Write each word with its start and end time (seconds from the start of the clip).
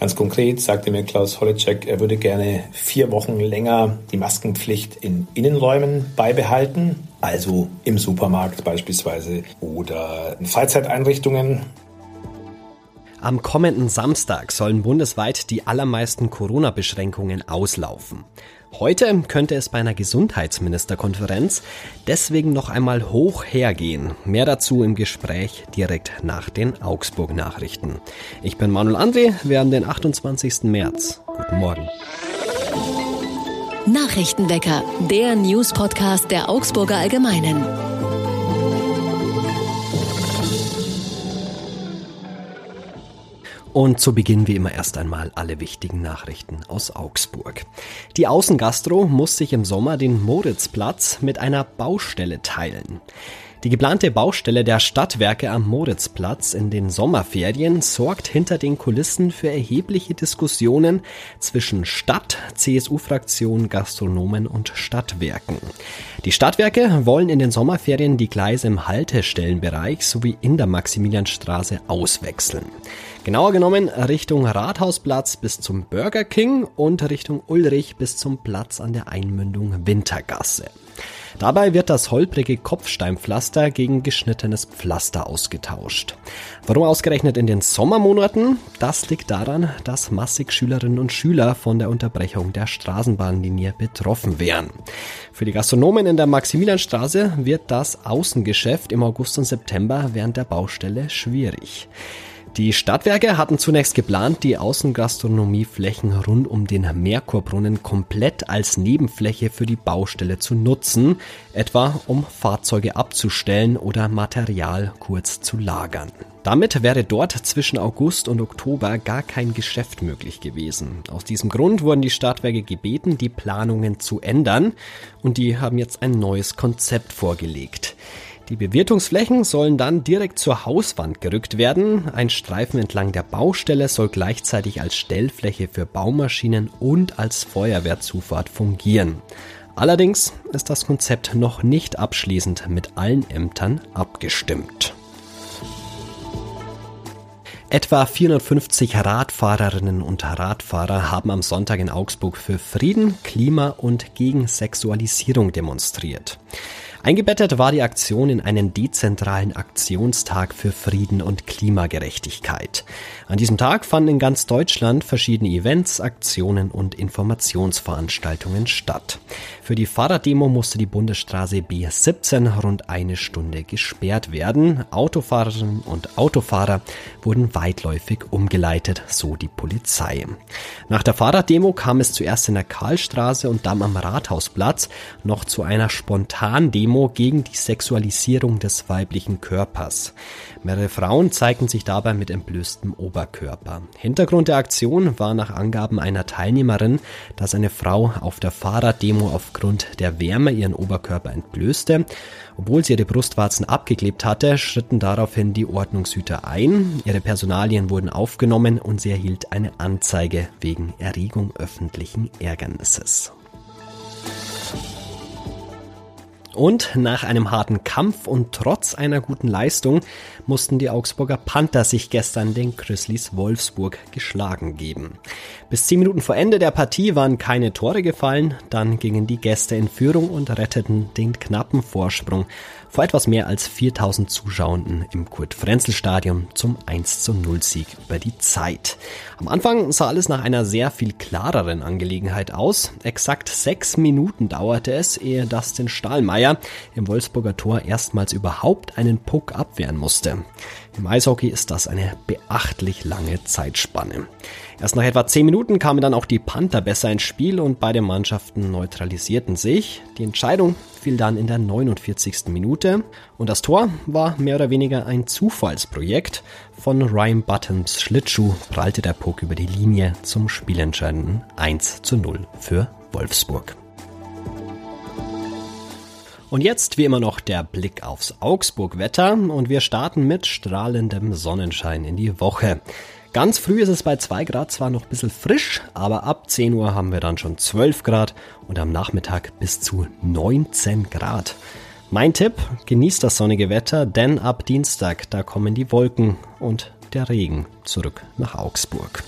Ganz 0.00 0.16
konkret 0.16 0.62
sagte 0.62 0.90
mir 0.90 1.04
Klaus 1.04 1.42
Holleczek, 1.42 1.86
er 1.86 2.00
würde 2.00 2.16
gerne 2.16 2.64
vier 2.72 3.12
Wochen 3.12 3.38
länger 3.38 3.98
die 4.10 4.16
Maskenpflicht 4.16 4.96
in 4.96 5.28
Innenräumen 5.34 6.06
beibehalten, 6.16 7.06
also 7.20 7.68
im 7.84 7.98
Supermarkt 7.98 8.64
beispielsweise 8.64 9.42
oder 9.60 10.36
in 10.40 10.46
Freizeiteinrichtungen. 10.46 11.66
Am 13.22 13.42
kommenden 13.42 13.90
Samstag 13.90 14.50
sollen 14.50 14.82
bundesweit 14.82 15.50
die 15.50 15.66
allermeisten 15.66 16.30
Corona-Beschränkungen 16.30 17.46
auslaufen. 17.46 18.24
Heute 18.78 19.22
könnte 19.28 19.56
es 19.56 19.68
bei 19.68 19.78
einer 19.78 19.94
Gesundheitsministerkonferenz 19.94 21.62
deswegen 22.06 22.52
noch 22.54 22.70
einmal 22.70 23.10
hoch 23.10 23.44
hergehen. 23.44 24.12
Mehr 24.24 24.46
dazu 24.46 24.82
im 24.82 24.94
Gespräch 24.94 25.64
direkt 25.76 26.12
nach 26.22 26.48
den 26.48 26.80
Augsburg-Nachrichten. 26.80 28.00
Ich 28.42 28.56
bin 28.56 28.70
Manuel 28.70 28.96
André, 28.96 29.34
wir 29.42 29.58
haben 29.58 29.70
den 29.70 29.86
28. 29.86 30.62
März. 30.62 31.20
Guten 31.26 31.58
Morgen. 31.58 31.88
Nachrichtenwecker, 33.86 34.82
der 35.10 35.36
News-Podcast 35.36 36.30
der 36.30 36.48
Augsburger 36.48 36.96
Allgemeinen. 36.96 37.89
Und 43.72 44.00
zu 44.00 44.14
Beginn 44.14 44.48
wie 44.48 44.56
immer 44.56 44.72
erst 44.72 44.98
einmal 44.98 45.30
alle 45.36 45.60
wichtigen 45.60 46.02
Nachrichten 46.02 46.60
aus 46.66 46.94
Augsburg. 46.94 47.66
Die 48.16 48.26
Außengastro 48.26 49.06
muss 49.06 49.36
sich 49.36 49.52
im 49.52 49.64
Sommer 49.64 49.96
den 49.96 50.20
Moritzplatz 50.22 51.18
mit 51.20 51.38
einer 51.38 51.62
Baustelle 51.62 52.42
teilen. 52.42 53.00
Die 53.62 53.68
geplante 53.68 54.10
Baustelle 54.10 54.64
der 54.64 54.80
Stadtwerke 54.80 55.50
am 55.50 55.68
Moritzplatz 55.68 56.54
in 56.54 56.70
den 56.70 56.88
Sommerferien 56.88 57.82
sorgt 57.82 58.26
hinter 58.26 58.56
den 58.56 58.78
Kulissen 58.78 59.30
für 59.30 59.50
erhebliche 59.50 60.14
Diskussionen 60.14 61.02
zwischen 61.40 61.84
Stadt, 61.84 62.38
CSU-Fraktion, 62.54 63.68
Gastronomen 63.68 64.46
und 64.46 64.72
Stadtwerken. 64.74 65.58
Die 66.24 66.32
Stadtwerke 66.32 67.04
wollen 67.04 67.28
in 67.28 67.38
den 67.38 67.50
Sommerferien 67.50 68.16
die 68.16 68.30
Gleise 68.30 68.66
im 68.66 68.88
Haltestellenbereich 68.88 70.06
sowie 70.06 70.38
in 70.40 70.56
der 70.56 70.66
Maximilianstraße 70.66 71.82
auswechseln. 71.86 72.64
Genauer 73.24 73.52
genommen 73.52 73.90
Richtung 73.90 74.46
Rathausplatz 74.46 75.36
bis 75.36 75.60
zum 75.60 75.84
Burger 75.84 76.24
King 76.24 76.66
und 76.76 77.10
Richtung 77.10 77.42
Ulrich 77.46 77.96
bis 77.96 78.16
zum 78.16 78.38
Platz 78.38 78.80
an 78.80 78.94
der 78.94 79.08
Einmündung 79.08 79.86
Wintergasse. 79.86 80.70
Dabei 81.38 81.72
wird 81.72 81.88
das 81.88 82.10
holprige 82.10 82.56
Kopfsteinpflaster 82.56 83.70
gegen 83.70 84.02
geschnittenes 84.02 84.66
Pflaster 84.66 85.26
ausgetauscht. 85.26 86.16
Warum 86.66 86.82
ausgerechnet 86.82 87.36
in 87.36 87.46
den 87.46 87.60
Sommermonaten? 87.60 88.58
Das 88.78 89.08
liegt 89.08 89.30
daran, 89.30 89.70
dass 89.84 90.10
massig 90.10 90.52
Schülerinnen 90.52 90.98
und 90.98 91.12
Schüler 91.12 91.54
von 91.54 91.78
der 91.78 91.88
Unterbrechung 91.88 92.52
der 92.52 92.66
Straßenbahnlinie 92.66 93.74
betroffen 93.78 94.38
wären. 94.38 94.70
Für 95.32 95.44
die 95.44 95.52
Gastronomen 95.52 96.06
in 96.06 96.16
der 96.16 96.26
Maximilianstraße 96.26 97.32
wird 97.38 97.70
das 97.70 98.04
Außengeschäft 98.04 98.92
im 98.92 99.02
August 99.02 99.38
und 99.38 99.44
September 99.44 100.10
während 100.12 100.36
der 100.36 100.44
Baustelle 100.44 101.08
schwierig. 101.08 101.88
Die 102.56 102.72
Stadtwerke 102.72 103.38
hatten 103.38 103.58
zunächst 103.58 103.94
geplant, 103.94 104.42
die 104.42 104.58
Außengastronomieflächen 104.58 106.12
rund 106.12 106.48
um 106.48 106.66
den 106.66 106.84
Merkurbrunnen 107.00 107.84
komplett 107.84 108.50
als 108.50 108.76
Nebenfläche 108.76 109.50
für 109.50 109.66
die 109.66 109.76
Baustelle 109.76 110.40
zu 110.40 110.56
nutzen, 110.56 111.20
etwa 111.52 112.00
um 112.08 112.24
Fahrzeuge 112.24 112.96
abzustellen 112.96 113.76
oder 113.76 114.08
Material 114.08 114.92
kurz 114.98 115.40
zu 115.40 115.58
lagern. 115.58 116.10
Damit 116.42 116.82
wäre 116.82 117.04
dort 117.04 117.32
zwischen 117.32 117.78
August 117.78 118.26
und 118.26 118.40
Oktober 118.40 118.98
gar 118.98 119.22
kein 119.22 119.54
Geschäft 119.54 120.02
möglich 120.02 120.40
gewesen. 120.40 121.04
Aus 121.10 121.22
diesem 121.24 121.50
Grund 121.50 121.82
wurden 121.82 122.02
die 122.02 122.10
Stadtwerke 122.10 122.62
gebeten, 122.62 123.16
die 123.16 123.28
Planungen 123.28 124.00
zu 124.00 124.20
ändern 124.20 124.72
und 125.22 125.38
die 125.38 125.58
haben 125.58 125.78
jetzt 125.78 126.02
ein 126.02 126.12
neues 126.12 126.56
Konzept 126.56 127.12
vorgelegt. 127.12 127.94
Die 128.50 128.56
Bewirtungsflächen 128.56 129.44
sollen 129.44 129.78
dann 129.78 130.02
direkt 130.02 130.40
zur 130.40 130.66
Hauswand 130.66 131.20
gerückt 131.20 131.56
werden. 131.56 132.08
Ein 132.12 132.30
Streifen 132.30 132.80
entlang 132.80 133.12
der 133.12 133.22
Baustelle 133.22 133.86
soll 133.86 134.08
gleichzeitig 134.08 134.80
als 134.80 134.96
Stellfläche 134.96 135.68
für 135.68 135.86
Baumaschinen 135.86 136.68
und 136.80 137.20
als 137.20 137.44
Feuerwehrzufahrt 137.44 138.48
fungieren. 138.48 139.22
Allerdings 139.76 140.32
ist 140.52 140.68
das 140.68 140.84
Konzept 140.84 141.36
noch 141.36 141.62
nicht 141.62 142.00
abschließend 142.00 142.68
mit 142.68 142.96
allen 142.96 143.30
Ämtern 143.30 143.82
abgestimmt. 143.94 144.94
Etwa 147.72 148.04
450 148.04 148.96
Radfahrerinnen 148.96 150.02
und 150.02 150.24
Radfahrer 150.24 151.12
haben 151.12 151.30
am 151.30 151.42
Sonntag 151.42 151.78
in 151.78 151.88
Augsburg 151.88 152.36
für 152.36 152.58
Frieden, 152.58 153.14
Klima 153.22 153.68
und 153.68 154.16
gegen 154.16 154.48
Sexualisierung 154.48 155.52
demonstriert. 155.52 156.40
Eingebettet 157.02 157.56
war 157.56 157.72
die 157.72 157.80
Aktion 157.80 158.28
in 158.28 158.42
einen 158.42 158.74
dezentralen 158.74 159.56
Aktionstag 159.56 160.54
für 160.54 160.70
Frieden 160.70 161.22
und 161.22 161.46
Klimagerechtigkeit. 161.46 162.84
An 163.26 163.38
diesem 163.38 163.56
Tag 163.56 163.86
fanden 163.86 164.10
in 164.10 164.18
ganz 164.18 164.44
Deutschland 164.44 165.02
verschiedene 165.02 165.48
Events, 165.48 166.02
Aktionen 166.02 166.70
und 166.70 166.94
Informationsveranstaltungen 166.94 168.66
statt. 168.66 169.18
Für 169.62 169.74
die 169.74 169.86
Fahrraddemo 169.86 170.48
musste 170.50 170.76
die 170.76 170.84
Bundesstraße 170.84 171.56
B17 171.58 172.60
rund 172.60 172.90
eine 172.90 173.16
Stunde 173.16 173.62
gesperrt 173.62 174.30
werden. 174.30 174.84
Autofahrerinnen 174.90 175.80
und 175.80 176.18
Autofahrer 176.18 176.82
wurden 177.22 177.54
weitläufig 177.54 178.30
umgeleitet, 178.30 179.02
so 179.06 179.36
die 179.36 179.48
Polizei. 179.48 180.26
Nach 180.90 181.02
der 181.02 181.14
Fahrraddemo 181.14 181.72
kam 181.72 182.00
es 182.00 182.12
zuerst 182.12 182.48
in 182.48 182.56
der 182.56 182.64
Karlstraße 182.64 183.48
und 183.48 183.64
dann 183.64 183.80
am 183.80 183.96
Rathausplatz 183.96 184.90
noch 185.24 185.46
zu 185.46 185.62
einer 185.62 185.88
spontanen 185.88 186.70
Demo 186.70 186.89
Demo 186.90 187.08
gegen 187.08 187.44
die 187.44 187.54
Sexualisierung 187.54 188.58
des 188.58 188.88
weiblichen 188.88 189.40
Körpers. 189.40 190.12
Mehrere 190.64 190.88
Frauen 190.88 191.30
zeigten 191.30 191.68
sich 191.68 191.84
dabei 191.84 192.14
mit 192.14 192.30
entblößtem 192.30 192.94
Oberkörper. 192.94 193.82
Hintergrund 193.96 194.48
der 194.48 194.56
Aktion 194.56 195.16
war 195.20 195.34
nach 195.34 195.50
Angaben 195.50 196.00
einer 196.00 196.26
Teilnehmerin, 196.26 196.98
dass 197.36 197.54
eine 197.54 197.70
Frau 197.70 198.12
auf 198.20 198.40
der 198.40 198.50
Fahrraddemo 198.50 199.28
aufgrund 199.28 200.00
der 200.00 200.18
Wärme 200.18 200.50
ihren 200.50 200.74
Oberkörper 200.74 201.30
entblößte. 201.30 202.06
Obwohl 202.56 202.84
sie 202.84 202.94
ihre 202.94 203.04
Brustwarzen 203.04 203.68
abgeklebt 203.68 204.24
hatte, 204.24 204.58
schritten 204.58 204.98
daraufhin 204.98 205.54
die 205.54 205.66
Ordnungshüter 205.66 206.44
ein. 206.44 207.00
Ihre 207.04 207.20
Personalien 207.20 207.88
wurden 207.88 208.08
aufgenommen 208.08 208.80
und 208.80 209.00
sie 209.00 209.12
erhielt 209.12 209.52
eine 209.52 209.70
Anzeige 209.78 210.48
wegen 210.60 210.92
Erregung 210.98 211.52
öffentlichen 211.56 212.30
Ärgernisses. 212.40 213.30
Und 216.54 216.96
nach 216.96 217.22
einem 217.22 217.50
harten 217.50 217.84
Kampf 217.84 218.26
und 218.26 218.52
trotz 218.52 218.94
einer 218.94 219.20
guten 219.20 219.46
Leistung 219.46 220.00
mussten 220.46 220.78
die 220.78 220.90
Augsburger 220.90 221.36
Panther 221.36 221.84
sich 221.84 222.10
gestern 222.10 222.54
den 222.54 222.76
Grizzlies 222.76 223.36
Wolfsburg 223.36 223.98
geschlagen 224.12 224.76
geben. 224.76 225.18
Bis 225.70 225.86
zehn 225.86 226.00
Minuten 226.00 226.20
vor 226.20 226.34
Ende 226.34 226.58
der 226.58 226.72
Partie 226.72 227.14
waren 227.14 227.38
keine 227.38 227.72
Tore 227.72 228.02
gefallen, 228.02 228.54
dann 228.70 228.98
gingen 228.98 229.28
die 229.28 229.36
Gäste 229.36 229.76
in 229.76 229.88
Führung 229.88 230.28
und 230.28 230.50
retteten 230.58 231.10
den 231.16 231.38
knappen 231.38 231.84
Vorsprung 231.84 232.46
vor 232.88 233.04
etwas 233.04 233.28
mehr 233.28 233.46
als 233.46 233.68
4000 233.68 234.28
Zuschauenden 234.28 235.06
im 235.12 235.30
Kurt-Frenzel-Stadion 235.30 236.48
zum 236.54 236.76
1 236.86 237.22
zu 237.22 237.32
0 237.32 237.62
Sieg 237.62 237.86
über 238.04 238.18
die 238.18 238.36
Zeit. 238.38 238.98
Am 239.38 239.46
Anfang 239.46 239.92
sah 239.92 240.08
alles 240.08 240.28
nach 240.28 240.42
einer 240.42 240.64
sehr 240.64 240.90
viel 240.90 241.12
klareren 241.12 241.82
Angelegenheit 241.82 242.52
aus. 242.52 242.92
Exakt 243.04 243.48
sechs 243.48 243.96
Minuten 243.96 244.48
dauerte 244.48 244.92
es, 244.92 245.16
ehe 245.16 245.46
Dustin 245.46 245.88
Stahlmeier 245.88 246.58
im 246.96 247.06
Wolfsburger 247.06 247.56
Tor 247.56 247.82
erstmals 247.82 248.32
überhaupt 248.32 248.98
einen 248.98 249.18
Puck 249.18 249.54
abwehren 249.54 249.96
musste. 249.96 250.38
Im 250.98 251.06
Eishockey 251.06 251.46
ist 251.46 251.70
das 251.70 251.86
eine 251.86 252.16
beachtlich 252.26 253.04
lange 253.04 253.42
Zeitspanne. 253.44 254.26
Erst 254.80 254.96
nach 254.96 255.04
etwa 255.04 255.26
10 255.26 255.46
Minuten 255.60 255.78
kamen 255.78 256.00
dann 256.00 256.14
auch 256.14 256.24
die 256.24 256.38
Panther 256.38 256.80
besser 256.80 257.12
ins 257.12 257.20
Spiel 257.20 257.60
und 257.60 257.80
beide 257.80 258.00
Mannschaften 258.00 258.70
neutralisierten 258.70 259.56
sich. 259.56 260.00
Die 260.16 260.24
Entscheidung 260.24 260.74
fiel 260.98 261.18
dann 261.18 261.36
in 261.36 261.46
der 261.46 261.58
49. 261.58 262.46
Minute 262.46 263.04
und 263.36 263.50
das 263.50 263.60
Tor 263.60 263.90
war 264.06 264.40
mehr 264.40 264.54
oder 264.54 264.70
weniger 264.70 265.04
ein 265.04 265.26
Zufallsprojekt. 265.26 266.42
Von 266.72 267.02
Ryan 267.02 267.42
Buttons 267.42 268.00
Schlittschuh 268.00 268.54
prallte 268.70 269.02
der 269.02 269.12
Puck 269.12 269.42
über 269.42 269.54
die 269.54 269.66
Linie 269.66 270.14
zum 270.22 270.48
spielentscheidenden 270.48 271.42
1 271.56 272.00
zu 272.00 272.16
0 272.16 272.46
für 272.58 272.88
Wolfsburg. 273.12 273.76
Und 276.48 276.62
jetzt 276.62 276.96
wie 276.96 277.04
immer 277.04 277.20
noch 277.20 277.38
der 277.38 277.64
Blick 277.64 278.02
aufs 278.02 278.36
Augsburg-Wetter 278.40 279.34
und 279.34 279.68
wir 279.68 279.82
starten 279.82 280.26
mit 280.26 280.46
strahlendem 280.46 281.34
Sonnenschein 281.34 282.06
in 282.06 282.16
die 282.16 282.40
Woche. 282.40 282.80
Ganz 283.32 283.58
früh 283.58 283.80
ist 283.80 283.88
es 283.88 284.02
bei 284.02 284.16
2 284.16 284.44
Grad 284.44 284.72
zwar 284.72 284.90
noch 284.90 285.02
ein 285.02 285.08
bisschen 285.08 285.30
frisch, 285.30 285.82
aber 285.94 286.24
ab 286.24 286.50
10 286.50 286.74
Uhr 286.74 286.96
haben 286.96 287.12
wir 287.12 287.20
dann 287.20 287.38
schon 287.38 287.58
12 287.58 288.02
Grad 288.02 288.34
und 288.66 288.76
am 288.80 288.90
Nachmittag 288.90 289.52
bis 289.60 289.80
zu 289.80 290.08
19 290.22 291.10
Grad. 291.10 291.54
Mein 292.10 292.32
Tipp, 292.32 292.54
genießt 292.86 293.22
das 293.22 293.36
sonnige 293.36 293.70
Wetter, 293.70 294.04
denn 294.04 294.40
ab 294.40 294.66
Dienstag, 294.66 295.30
da 295.30 295.44
kommen 295.44 295.76
die 295.76 295.92
Wolken 295.92 296.38
und 296.58 296.92
der 297.12 297.28
Regen 297.28 297.66
zurück 297.84 298.22
nach 298.36 298.56
Augsburg. 298.56 299.22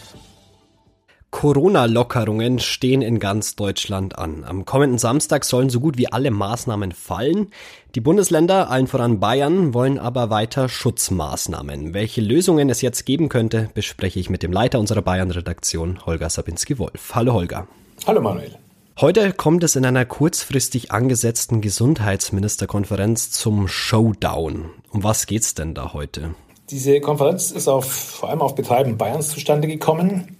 Corona-Lockerungen 1.32 2.61
stehen 2.61 3.02
in 3.02 3.19
ganz 3.19 3.56
Deutschland 3.56 4.17
an. 4.17 4.44
Am 4.44 4.64
kommenden 4.64 4.99
Samstag 4.99 5.44
sollen 5.44 5.70
so 5.70 5.81
gut 5.81 5.99
wie 5.99 6.12
alle 6.12 6.31
Maßnahmen 6.31 6.93
fallen. 6.93 7.49
Die 7.96 8.00
Bundesländer, 8.00 8.70
allen 8.70 8.87
voran 8.87 9.19
Bayern, 9.19 9.75
wollen 9.75 9.99
aber 9.99 10.31
weiter 10.31 10.69
Schutzmaßnahmen. 10.69 11.94
Welche 11.94 12.20
Lösungen 12.20 12.70
es 12.70 12.82
jetzt 12.82 13.06
geben 13.06 13.29
könnte, 13.29 13.70
bespreche 13.75 14.20
ich 14.20 14.31
mit 14.31 14.44
dem 14.44 14.52
Leiter 14.52 14.79
unserer 14.79 15.02
Bayern-Redaktion, 15.02 16.06
Holger 16.06 16.29
Sabinski-Wolf. 16.29 17.14
Hallo 17.14 17.32
Holger. 17.32 17.67
Hallo 18.06 18.20
Manuel. 18.20 18.56
Heute 19.00 19.32
kommt 19.32 19.64
es 19.64 19.75
in 19.75 19.87
einer 19.87 20.05
kurzfristig 20.05 20.93
angesetzten 20.93 21.62
Gesundheitsministerkonferenz 21.62 23.31
zum 23.31 23.67
Showdown. 23.67 24.67
Um 24.90 25.02
was 25.02 25.26
geht's 25.26 25.55
denn 25.55 25.75
da 25.75 25.94
heute? 25.94 26.35
Diese 26.70 27.00
Konferenz 27.00 27.50
ist 27.50 27.69
auf, 27.69 27.90
vor 27.90 28.28
allem 28.28 28.43
auf 28.43 28.55
Betreiben 28.55 28.99
Bayerns 28.99 29.31
zustande 29.31 29.67
gekommen. 29.67 30.37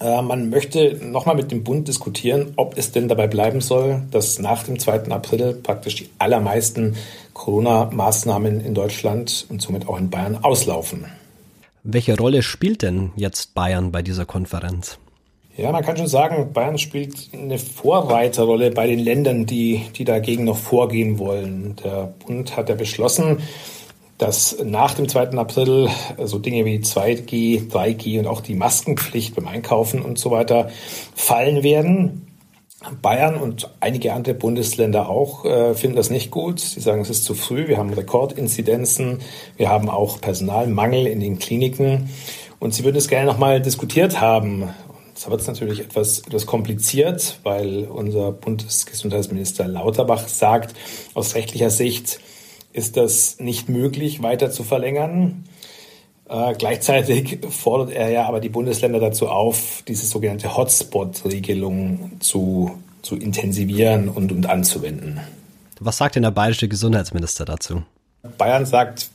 Äh, 0.00 0.22
man 0.22 0.50
möchte 0.50 0.98
nochmal 1.02 1.36
mit 1.36 1.50
dem 1.50 1.64
Bund 1.64 1.88
diskutieren, 1.88 2.52
ob 2.56 2.76
es 2.76 2.92
denn 2.92 3.08
dabei 3.08 3.26
bleiben 3.26 3.60
soll, 3.60 4.02
dass 4.10 4.38
nach 4.38 4.62
dem 4.62 4.78
2. 4.78 5.10
April 5.10 5.54
praktisch 5.54 5.96
die 5.96 6.10
allermeisten 6.18 6.96
Corona-Maßnahmen 7.34 8.60
in 8.60 8.74
Deutschland 8.74 9.46
und 9.48 9.62
somit 9.62 9.88
auch 9.88 9.98
in 9.98 10.10
Bayern 10.10 10.38
auslaufen. 10.42 11.06
Welche 11.82 12.16
Rolle 12.16 12.42
spielt 12.42 12.82
denn 12.82 13.10
jetzt 13.16 13.54
Bayern 13.54 13.90
bei 13.90 14.02
dieser 14.02 14.26
Konferenz? 14.26 14.98
Ja, 15.56 15.72
man 15.72 15.84
kann 15.84 15.96
schon 15.96 16.06
sagen, 16.06 16.52
Bayern 16.52 16.78
spielt 16.78 17.30
eine 17.32 17.58
Vorreiterrolle 17.58 18.70
bei 18.70 18.86
den 18.86 18.98
Ländern, 18.98 19.46
die, 19.46 19.82
die 19.96 20.04
dagegen 20.04 20.44
noch 20.44 20.56
vorgehen 20.56 21.18
wollen. 21.18 21.76
Der 21.84 22.14
Bund 22.24 22.56
hat 22.56 22.68
ja 22.68 22.74
beschlossen, 22.74 23.38
dass 24.20 24.58
nach 24.62 24.92
dem 24.92 25.08
2. 25.08 25.30
April 25.30 25.88
so 26.22 26.38
Dinge 26.38 26.66
wie 26.66 26.78
2G, 26.78 27.70
3G 27.70 28.18
und 28.18 28.26
auch 28.26 28.42
die 28.42 28.54
Maskenpflicht 28.54 29.34
beim 29.34 29.48
Einkaufen 29.48 30.02
und 30.02 30.18
so 30.18 30.30
weiter 30.30 30.68
fallen 31.14 31.62
werden. 31.62 32.26
Bayern 33.00 33.36
und 33.36 33.70
einige 33.80 34.12
andere 34.12 34.34
Bundesländer 34.34 35.08
auch 35.08 35.44
äh, 35.46 35.74
finden 35.74 35.96
das 35.96 36.10
nicht 36.10 36.30
gut. 36.30 36.60
Sie 36.60 36.80
sagen, 36.80 37.00
es 37.00 37.10
ist 37.10 37.24
zu 37.24 37.34
früh. 37.34 37.66
Wir 37.66 37.78
haben 37.78 37.92
Rekordinzidenzen. 37.92 39.20
Wir 39.56 39.70
haben 39.70 39.88
auch 39.88 40.20
Personalmangel 40.20 41.06
in 41.06 41.20
den 41.20 41.38
Kliniken. 41.38 42.10
Und 42.58 42.74
sie 42.74 42.84
würden 42.84 42.96
es 42.96 43.08
gerne 43.08 43.26
nochmal 43.26 43.62
diskutiert 43.62 44.20
haben. 44.20 44.68
Da 45.22 45.30
wird 45.30 45.40
es 45.40 45.46
natürlich 45.46 45.80
etwas, 45.80 46.20
etwas 46.20 46.46
kompliziert, 46.46 47.40
weil 47.42 47.84
unser 47.84 48.32
Bundesgesundheitsminister 48.32 49.66
Lauterbach 49.66 50.28
sagt, 50.28 50.74
aus 51.14 51.34
rechtlicher 51.34 51.70
Sicht, 51.70 52.20
ist 52.72 52.96
das 52.96 53.38
nicht 53.38 53.68
möglich, 53.68 54.22
weiter 54.22 54.50
zu 54.50 54.62
verlängern. 54.64 55.44
Äh, 56.28 56.54
gleichzeitig 56.54 57.40
fordert 57.50 57.90
er 57.90 58.10
ja 58.10 58.26
aber 58.26 58.40
die 58.40 58.48
Bundesländer 58.48 59.00
dazu 59.00 59.28
auf, 59.28 59.82
diese 59.88 60.06
sogenannte 60.06 60.56
Hotspot-Regelung 60.56 62.12
zu, 62.20 62.70
zu 63.02 63.16
intensivieren 63.16 64.08
und, 64.08 64.30
und 64.30 64.46
anzuwenden. 64.46 65.20
Was 65.80 65.96
sagt 65.96 66.14
denn 66.14 66.22
der 66.22 66.30
bayerische 66.30 66.68
Gesundheitsminister 66.68 67.44
dazu? 67.44 67.82
Bayern 68.36 68.66
sagt 68.66 69.10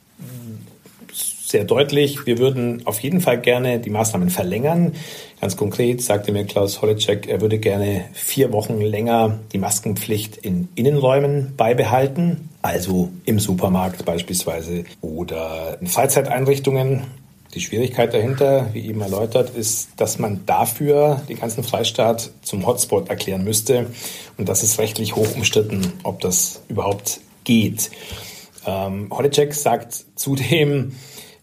sehr 1.46 1.64
deutlich, 1.64 2.26
wir 2.26 2.38
würden 2.38 2.86
auf 2.86 3.00
jeden 3.00 3.22
Fall 3.22 3.40
gerne 3.40 3.80
die 3.80 3.90
Maßnahmen 3.92 4.30
verlängern. 4.30 4.94
Ganz 5.40 5.56
konkret 5.56 6.02
sagte 6.02 6.32
mir 6.32 6.46
Klaus 6.46 6.82
Holleczek, 6.82 7.28
er 7.28 7.40
würde 7.40 7.60
gerne 7.60 8.06
vier 8.14 8.52
Wochen 8.52 8.82
länger 8.82 9.40
die 9.54 9.60
Maskenpflicht 9.60 10.38
in 10.38 10.70
Innenräumen 10.76 11.54
beibehalten, 11.56 12.50
also 12.66 13.12
im 13.26 13.38
Supermarkt 13.40 14.06
beispielsweise 14.06 14.86
oder 15.00 15.78
in 15.80 15.86
Freizeiteinrichtungen. 15.86 17.04
Die 17.54 17.62
Schwierigkeit 17.62 18.12
dahinter, 18.12 18.70
wie 18.74 18.88
eben 18.88 19.02
erläutert, 19.02 19.52
ist, 19.52 19.90
dass 19.98 20.18
man 20.18 20.48
dafür 20.48 21.22
den 21.30 21.40
ganzen 21.40 21.64
Freistaat 21.64 22.32
zum 22.42 22.66
Hotspot 22.66 23.08
erklären 23.08 23.44
müsste. 23.44 23.86
Und 24.38 24.50
das 24.50 24.64
ist 24.64 24.80
rechtlich 24.80 25.16
hoch 25.16 25.36
umstritten, 25.36 25.94
ob 26.02 26.22
das 26.22 26.64
überhaupt 26.68 27.22
geht. 27.44 27.92
Ähm, 28.66 29.10
Holleczek 29.12 29.54
sagt 29.54 30.04
zudem, 30.16 30.96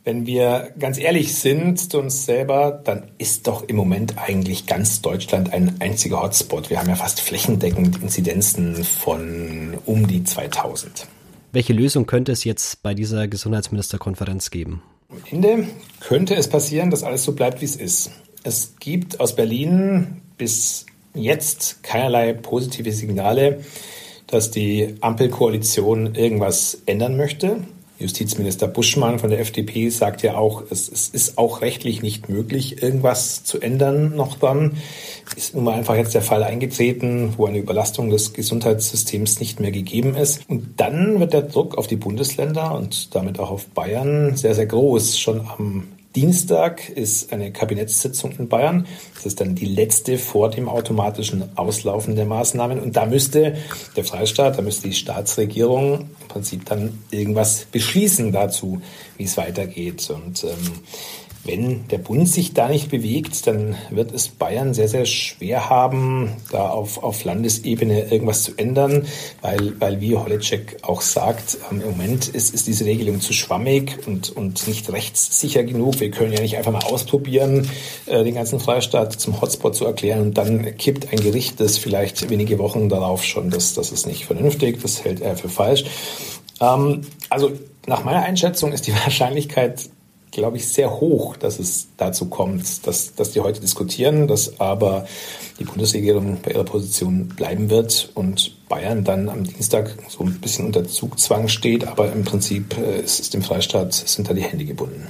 wenn 0.04 0.26
wir 0.26 0.72
ganz 0.78 0.98
ehrlich 0.98 1.34
sind 1.34 1.92
zu 1.92 1.98
uns 1.98 2.24
selber, 2.26 2.80
dann 2.84 3.12
ist 3.18 3.46
doch 3.46 3.62
im 3.68 3.76
Moment 3.76 4.18
eigentlich 4.18 4.66
ganz 4.66 5.00
Deutschland 5.00 5.52
ein 5.52 5.80
einziger 5.80 6.22
Hotspot. 6.22 6.70
Wir 6.70 6.80
haben 6.80 6.88
ja 6.88 6.96
fast 6.96 7.20
flächendeckend 7.20 8.02
Inzidenzen 8.02 8.82
von 8.82 9.78
um 9.86 10.08
die 10.08 10.24
2000. 10.24 11.06
Welche 11.52 11.72
Lösung 11.72 12.06
könnte 12.06 12.32
es 12.32 12.44
jetzt 12.44 12.82
bei 12.82 12.94
dieser 12.94 13.28
Gesundheitsministerkonferenz 13.28 14.50
geben? 14.50 14.82
Am 15.10 15.18
Ende 15.30 15.68
könnte 16.00 16.34
es 16.34 16.48
passieren, 16.48 16.90
dass 16.90 17.02
alles 17.02 17.22
so 17.22 17.32
bleibt, 17.32 17.60
wie 17.60 17.66
es 17.66 17.76
ist. 17.76 18.10
Es 18.42 18.74
gibt 18.80 19.20
aus 19.20 19.36
Berlin 19.36 20.22
bis 20.36 20.86
jetzt 21.14 21.82
keinerlei 21.82 22.32
positive 22.32 22.90
Signale, 22.90 23.60
dass 24.26 24.50
die 24.50 24.96
Ampelkoalition 25.00 26.14
irgendwas 26.14 26.78
ändern 26.86 27.16
möchte. 27.16 27.58
Justizminister 28.02 28.66
Buschmann 28.66 29.18
von 29.18 29.30
der 29.30 29.40
FDP 29.40 29.88
sagt 29.88 30.22
ja 30.22 30.36
auch, 30.36 30.62
es, 30.70 30.88
es, 30.88 31.08
ist 31.08 31.38
auch 31.38 31.62
rechtlich 31.62 32.02
nicht 32.02 32.28
möglich, 32.28 32.82
irgendwas 32.82 33.44
zu 33.44 33.60
ändern 33.60 34.14
noch 34.14 34.38
dann. 34.38 34.78
Ist 35.36 35.54
nun 35.54 35.64
mal 35.64 35.74
einfach 35.74 35.96
jetzt 35.96 36.14
der 36.14 36.22
Fall 36.22 36.42
eingetreten, 36.42 37.34
wo 37.36 37.46
eine 37.46 37.58
Überlastung 37.58 38.10
des 38.10 38.32
Gesundheitssystems 38.32 39.40
nicht 39.40 39.60
mehr 39.60 39.70
gegeben 39.70 40.14
ist. 40.14 40.42
Und 40.48 40.74
dann 40.78 41.20
wird 41.20 41.32
der 41.32 41.42
Druck 41.42 41.78
auf 41.78 41.86
die 41.86 41.96
Bundesländer 41.96 42.74
und 42.74 43.14
damit 43.14 43.38
auch 43.38 43.50
auf 43.50 43.66
Bayern 43.68 44.36
sehr, 44.36 44.54
sehr 44.54 44.66
groß. 44.66 45.18
Schon 45.18 45.40
am 45.40 45.84
Dienstag 46.14 46.90
ist 46.90 47.32
eine 47.32 47.52
Kabinettssitzung 47.52 48.32
in 48.32 48.48
Bayern. 48.48 48.86
Das 49.14 49.24
ist 49.24 49.40
dann 49.40 49.54
die 49.54 49.66
letzte 49.66 50.18
vor 50.18 50.50
dem 50.50 50.68
automatischen 50.68 51.56
Auslaufen 51.56 52.16
der 52.16 52.26
Maßnahmen. 52.26 52.80
Und 52.80 52.96
da 52.96 53.06
müsste 53.06 53.56
der 53.96 54.04
Freistaat, 54.04 54.58
da 54.58 54.62
müsste 54.62 54.88
die 54.88 54.94
Staatsregierung 54.94 56.10
im 56.20 56.28
Prinzip 56.28 56.66
dann 56.66 56.98
irgendwas 57.10 57.66
beschließen 57.72 58.30
dazu, 58.30 58.82
wie 59.16 59.24
es 59.24 59.36
weitergeht. 59.36 60.10
Und 60.10 60.44
ähm, 60.44 60.80
wenn 61.44 61.88
der 61.88 61.98
Bund 61.98 62.28
sich 62.28 62.54
da 62.54 62.68
nicht 62.68 62.90
bewegt, 62.90 63.46
dann 63.46 63.76
wird 63.90 64.12
es 64.12 64.28
Bayern 64.28 64.74
sehr, 64.74 64.88
sehr 64.88 65.06
schwer 65.06 65.68
haben, 65.68 66.30
da 66.52 66.68
auf, 66.68 67.02
auf 67.02 67.24
Landesebene 67.24 68.12
irgendwas 68.12 68.44
zu 68.44 68.52
ändern, 68.56 69.06
weil, 69.40 69.80
weil 69.80 70.00
wie 70.00 70.16
Holecek 70.16 70.78
auch 70.82 71.00
sagt, 71.00 71.58
im 71.70 71.80
Moment 71.80 72.28
ist, 72.28 72.54
ist 72.54 72.68
diese 72.68 72.84
Regelung 72.84 73.20
zu 73.20 73.32
schwammig 73.32 73.98
und, 74.06 74.30
und 74.30 74.68
nicht 74.68 74.92
rechtssicher 74.92 75.64
genug. 75.64 75.98
Wir 75.98 76.10
können 76.10 76.32
ja 76.32 76.40
nicht 76.40 76.56
einfach 76.56 76.72
mal 76.72 76.84
ausprobieren, 76.84 77.68
äh, 78.06 78.22
den 78.22 78.34
ganzen 78.34 78.60
Freistaat 78.60 79.12
zum 79.12 79.40
Hotspot 79.40 79.74
zu 79.74 79.84
erklären 79.84 80.20
und 80.20 80.38
dann 80.38 80.76
kippt 80.76 81.12
ein 81.12 81.18
Gericht 81.18 81.58
das 81.58 81.76
vielleicht 81.76 82.30
wenige 82.30 82.58
Wochen 82.58 82.88
darauf 82.88 83.24
schon, 83.24 83.50
dass 83.50 83.74
das 83.74 83.90
ist 83.90 84.06
nicht 84.06 84.26
vernünftig, 84.26 84.80
das 84.80 85.04
hält 85.04 85.20
er 85.20 85.36
für 85.36 85.48
falsch. 85.48 85.84
Ähm, 86.60 87.02
also 87.30 87.50
nach 87.86 88.04
meiner 88.04 88.22
Einschätzung 88.22 88.72
ist 88.72 88.86
die 88.86 88.92
Wahrscheinlichkeit 89.04 89.88
glaube 90.32 90.56
ich, 90.56 90.66
sehr 90.68 90.98
hoch, 90.98 91.36
dass 91.36 91.58
es 91.58 91.88
dazu 91.98 92.26
kommt, 92.26 92.86
dass, 92.86 93.14
dass 93.14 93.30
die 93.30 93.40
heute 93.40 93.60
diskutieren, 93.60 94.26
dass 94.26 94.58
aber 94.60 95.06
die 95.58 95.64
Bundesregierung 95.64 96.38
bei 96.42 96.52
ihrer 96.52 96.64
Position 96.64 97.28
bleiben 97.28 97.70
wird 97.70 98.10
und 98.14 98.56
Bayern 98.68 99.04
dann 99.04 99.28
am 99.28 99.44
Dienstag 99.44 99.94
so 100.08 100.24
ein 100.24 100.40
bisschen 100.40 100.66
unter 100.66 100.88
Zugzwang 100.88 101.48
steht, 101.48 101.86
aber 101.86 102.10
im 102.10 102.24
Prinzip 102.24 102.76
äh, 102.78 103.00
ist 103.00 103.20
es 103.20 103.30
dem 103.30 103.42
Freistaat, 103.42 103.92
sind 103.92 104.28
da 104.28 104.32
die 104.32 104.42
Hände 104.42 104.64
gebunden. 104.64 105.06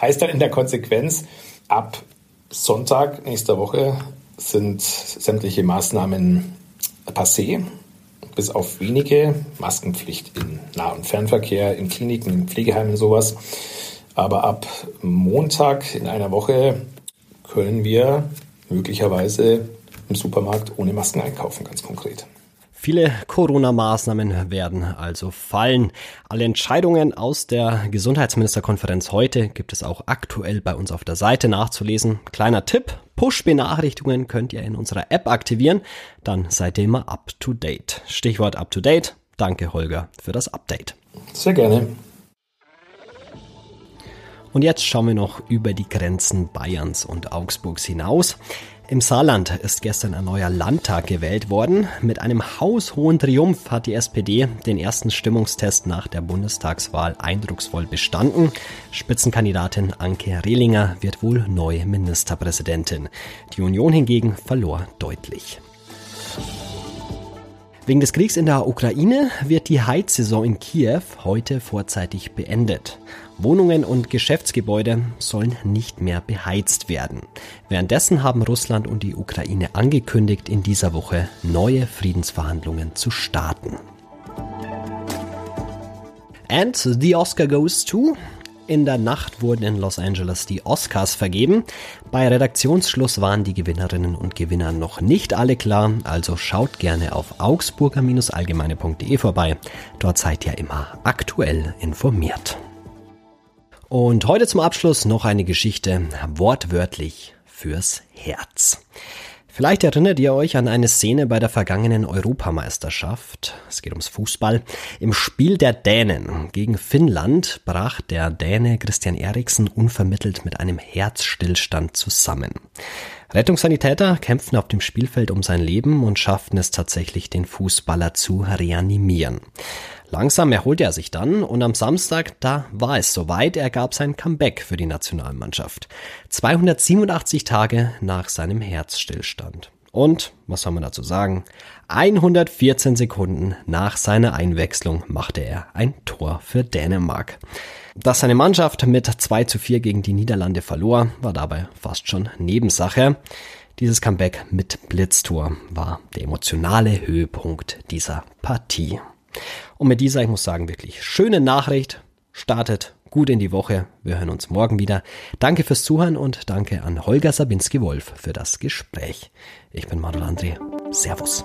Heißt 0.00 0.20
dann 0.22 0.30
in 0.30 0.38
der 0.38 0.50
Konsequenz, 0.50 1.24
ab 1.68 2.02
Sonntag 2.48 3.26
nächster 3.26 3.58
Woche 3.58 3.98
sind 4.38 4.80
sämtliche 4.80 5.62
Maßnahmen 5.62 6.56
passé, 7.14 7.62
bis 8.34 8.50
auf 8.50 8.80
wenige, 8.80 9.34
Maskenpflicht 9.58 10.36
in 10.36 10.60
Nah- 10.76 10.92
und 10.92 11.06
Fernverkehr, 11.06 11.76
in 11.76 11.88
Kliniken, 11.88 12.32
in 12.32 12.48
Pflegeheimen, 12.48 12.96
sowas. 12.96 13.36
Aber 14.16 14.44
ab 14.44 14.66
Montag 15.02 15.94
in 15.94 16.08
einer 16.08 16.30
Woche 16.30 16.80
können 17.44 17.84
wir 17.84 18.24
möglicherweise 18.68 19.68
im 20.08 20.16
Supermarkt 20.16 20.72
ohne 20.78 20.92
Masken 20.92 21.20
einkaufen, 21.20 21.64
ganz 21.64 21.82
konkret. 21.82 22.26
Viele 22.72 23.12
Corona-Maßnahmen 23.26 24.50
werden 24.50 24.84
also 24.84 25.30
fallen. 25.30 25.92
Alle 26.28 26.44
Entscheidungen 26.44 27.14
aus 27.14 27.46
der 27.46 27.88
Gesundheitsministerkonferenz 27.90 29.12
heute 29.12 29.48
gibt 29.48 29.72
es 29.72 29.82
auch 29.82 30.02
aktuell 30.06 30.60
bei 30.60 30.74
uns 30.74 30.92
auf 30.92 31.02
der 31.02 31.16
Seite 31.16 31.48
nachzulesen. 31.48 32.20
Kleiner 32.32 32.64
Tipp, 32.64 32.96
Push-Benachrichtigungen 33.16 34.28
könnt 34.28 34.52
ihr 34.52 34.62
in 34.62 34.76
unserer 34.76 35.06
App 35.10 35.26
aktivieren, 35.26 35.80
dann 36.22 36.46
seid 36.48 36.78
ihr 36.78 36.84
immer 36.84 37.08
up 37.08 37.32
to 37.40 37.54
date. 37.54 38.02
Stichwort 38.06 38.56
up 38.56 38.70
to 38.70 38.80
date. 38.80 39.16
Danke 39.36 39.72
Holger 39.72 40.08
für 40.22 40.32
das 40.32 40.52
Update. 40.52 40.94
Sehr 41.32 41.54
gerne. 41.54 41.88
Und 44.56 44.62
jetzt 44.62 44.86
schauen 44.86 45.08
wir 45.08 45.14
noch 45.14 45.42
über 45.50 45.74
die 45.74 45.86
Grenzen 45.86 46.48
Bayerns 46.50 47.04
und 47.04 47.30
Augsburgs 47.30 47.84
hinaus. 47.84 48.38
Im 48.88 49.02
Saarland 49.02 49.50
ist 49.50 49.82
gestern 49.82 50.14
ein 50.14 50.24
neuer 50.24 50.48
Landtag 50.48 51.08
gewählt 51.08 51.50
worden. 51.50 51.88
Mit 52.00 52.22
einem 52.22 52.58
haushohen 52.58 53.18
Triumph 53.18 53.70
hat 53.70 53.84
die 53.84 53.92
SPD 53.92 54.48
den 54.64 54.78
ersten 54.78 55.10
Stimmungstest 55.10 55.86
nach 55.86 56.08
der 56.08 56.22
Bundestagswahl 56.22 57.16
eindrucksvoll 57.18 57.84
bestanden. 57.84 58.50
Spitzenkandidatin 58.92 59.92
Anke 59.92 60.42
Rehlinger 60.42 60.96
wird 61.02 61.22
wohl 61.22 61.44
neue 61.46 61.84
Ministerpräsidentin. 61.84 63.10
Die 63.58 63.60
Union 63.60 63.92
hingegen 63.92 64.36
verlor 64.36 64.88
deutlich. 64.98 65.60
Wegen 67.84 68.00
des 68.00 68.14
Kriegs 68.14 68.38
in 68.38 68.46
der 68.46 68.66
Ukraine 68.66 69.30
wird 69.44 69.68
die 69.68 69.82
Heizsaison 69.82 70.44
in 70.44 70.58
Kiew 70.58 71.02
heute 71.24 71.60
vorzeitig 71.60 72.32
beendet. 72.32 72.98
Wohnungen 73.38 73.84
und 73.84 74.10
Geschäftsgebäude 74.10 75.02
sollen 75.18 75.56
nicht 75.64 76.00
mehr 76.00 76.20
beheizt 76.20 76.88
werden. 76.88 77.20
Währenddessen 77.68 78.22
haben 78.22 78.42
Russland 78.42 78.86
und 78.86 79.02
die 79.02 79.14
Ukraine 79.14 79.74
angekündigt, 79.74 80.48
in 80.48 80.62
dieser 80.62 80.92
Woche 80.92 81.28
neue 81.42 81.86
Friedensverhandlungen 81.86 82.94
zu 82.94 83.10
starten. 83.10 83.76
And 86.48 86.76
the 86.76 87.16
Oscar 87.16 87.46
goes 87.46 87.84
to 87.84 88.16
in 88.68 88.84
der 88.84 88.98
Nacht 88.98 89.42
wurden 89.42 89.62
in 89.62 89.76
Los 89.76 89.98
Angeles 89.98 90.46
die 90.46 90.66
Oscars 90.66 91.14
vergeben. 91.14 91.62
Bei 92.10 92.26
Redaktionsschluss 92.26 93.20
waren 93.20 93.44
die 93.44 93.54
Gewinnerinnen 93.54 94.16
und 94.16 94.34
Gewinner 94.34 94.72
noch 94.72 95.00
nicht 95.00 95.34
alle 95.34 95.54
klar, 95.54 95.92
also 96.02 96.36
schaut 96.36 96.80
gerne 96.80 97.14
auf 97.14 97.38
augsburger-allgemeine.de 97.38 99.18
vorbei. 99.18 99.56
Dort 100.00 100.18
seid 100.18 100.46
ihr 100.46 100.58
immer 100.58 100.98
aktuell 101.04 101.74
informiert. 101.78 102.58
Und 103.88 104.26
heute 104.26 104.48
zum 104.48 104.58
Abschluss 104.58 105.04
noch 105.04 105.24
eine 105.24 105.44
Geschichte, 105.44 106.08
wortwörtlich 106.28 107.34
fürs 107.44 108.02
Herz. 108.12 108.84
Vielleicht 109.46 109.84
erinnert 109.84 110.18
ihr 110.18 110.34
euch 110.34 110.56
an 110.56 110.66
eine 110.66 110.88
Szene 110.88 111.26
bei 111.26 111.38
der 111.38 111.48
vergangenen 111.48 112.04
Europameisterschaft. 112.04 113.54
Es 113.68 113.82
geht 113.82 113.92
ums 113.92 114.08
Fußball. 114.08 114.62
Im 114.98 115.12
Spiel 115.12 115.56
der 115.56 115.72
Dänen 115.72 116.48
gegen 116.50 116.76
Finnland 116.76 117.60
brach 117.64 118.00
der 118.00 118.30
Däne 118.30 118.76
Christian 118.76 119.14
Eriksen 119.14 119.68
unvermittelt 119.68 120.44
mit 120.44 120.58
einem 120.58 120.78
Herzstillstand 120.78 121.96
zusammen. 121.96 122.54
Rettungssanitäter 123.32 124.16
kämpfen 124.18 124.56
auf 124.56 124.68
dem 124.68 124.80
Spielfeld 124.80 125.30
um 125.30 125.42
sein 125.42 125.60
Leben 125.60 126.04
und 126.04 126.18
schafften 126.18 126.58
es 126.58 126.70
tatsächlich, 126.70 127.28
den 127.28 127.44
Fußballer 127.44 128.14
zu 128.14 128.42
reanimieren. 128.42 129.40
Langsam 130.10 130.52
erholte 130.52 130.84
er 130.84 130.92
sich 130.92 131.10
dann 131.10 131.42
und 131.42 131.62
am 131.62 131.74
Samstag, 131.74 132.40
da 132.40 132.66
war 132.70 132.98
es 132.98 133.12
soweit, 133.12 133.56
er 133.56 133.70
gab 133.70 133.92
sein 133.92 134.16
Comeback 134.16 134.62
für 134.62 134.76
die 134.76 134.86
Nationalmannschaft. 134.86 135.88
287 136.28 137.42
Tage 137.42 137.92
nach 138.00 138.28
seinem 138.28 138.60
Herzstillstand. 138.60 139.72
Und, 139.90 140.32
was 140.46 140.62
soll 140.62 140.72
man 140.72 140.82
dazu 140.82 141.02
sagen, 141.02 141.44
114 141.88 142.96
Sekunden 142.96 143.56
nach 143.66 143.96
seiner 143.96 144.34
Einwechslung 144.34 145.02
machte 145.08 145.40
er 145.40 145.68
ein 145.74 145.94
Tor 146.04 146.40
für 146.44 146.62
Dänemark. 146.62 147.38
Dass 147.98 148.20
seine 148.20 148.34
Mannschaft 148.34 148.86
mit 148.86 149.06
2 149.06 149.44
zu 149.44 149.58
4 149.58 149.80
gegen 149.80 150.02
die 150.02 150.12
Niederlande 150.12 150.62
verlor, 150.62 151.10
war 151.22 151.32
dabei 151.32 151.68
fast 151.80 152.08
schon 152.08 152.28
Nebensache. 152.38 153.16
Dieses 153.80 154.00
Comeback 154.00 154.46
mit 154.50 154.88
Blitztor 154.88 155.56
war 155.70 156.00
der 156.14 156.24
emotionale 156.24 157.06
Höhepunkt 157.06 157.78
dieser 157.90 158.24
Partie. 158.42 159.00
Und 159.78 159.88
mit 159.88 160.00
dieser, 160.00 160.22
ich 160.22 160.28
muss 160.28 160.44
sagen, 160.44 160.68
wirklich 160.68 161.02
schöne 161.02 161.40
Nachricht 161.40 162.02
startet 162.32 162.94
gut 163.10 163.30
in 163.30 163.38
die 163.38 163.52
Woche. 163.52 163.86
Wir 164.02 164.18
hören 164.18 164.30
uns 164.30 164.50
morgen 164.50 164.78
wieder. 164.78 165.02
Danke 165.38 165.64
fürs 165.64 165.84
Zuhören 165.84 166.16
und 166.16 166.50
danke 166.50 166.82
an 166.82 167.06
Holger 167.06 167.32
Sabinski-Wolf 167.32 168.12
für 168.16 168.32
das 168.32 168.58
Gespräch. 168.58 169.30
Ich 169.72 169.88
bin 169.88 170.00
Manuel 170.00 170.24
André. 170.24 170.58
Servus. 170.92 171.44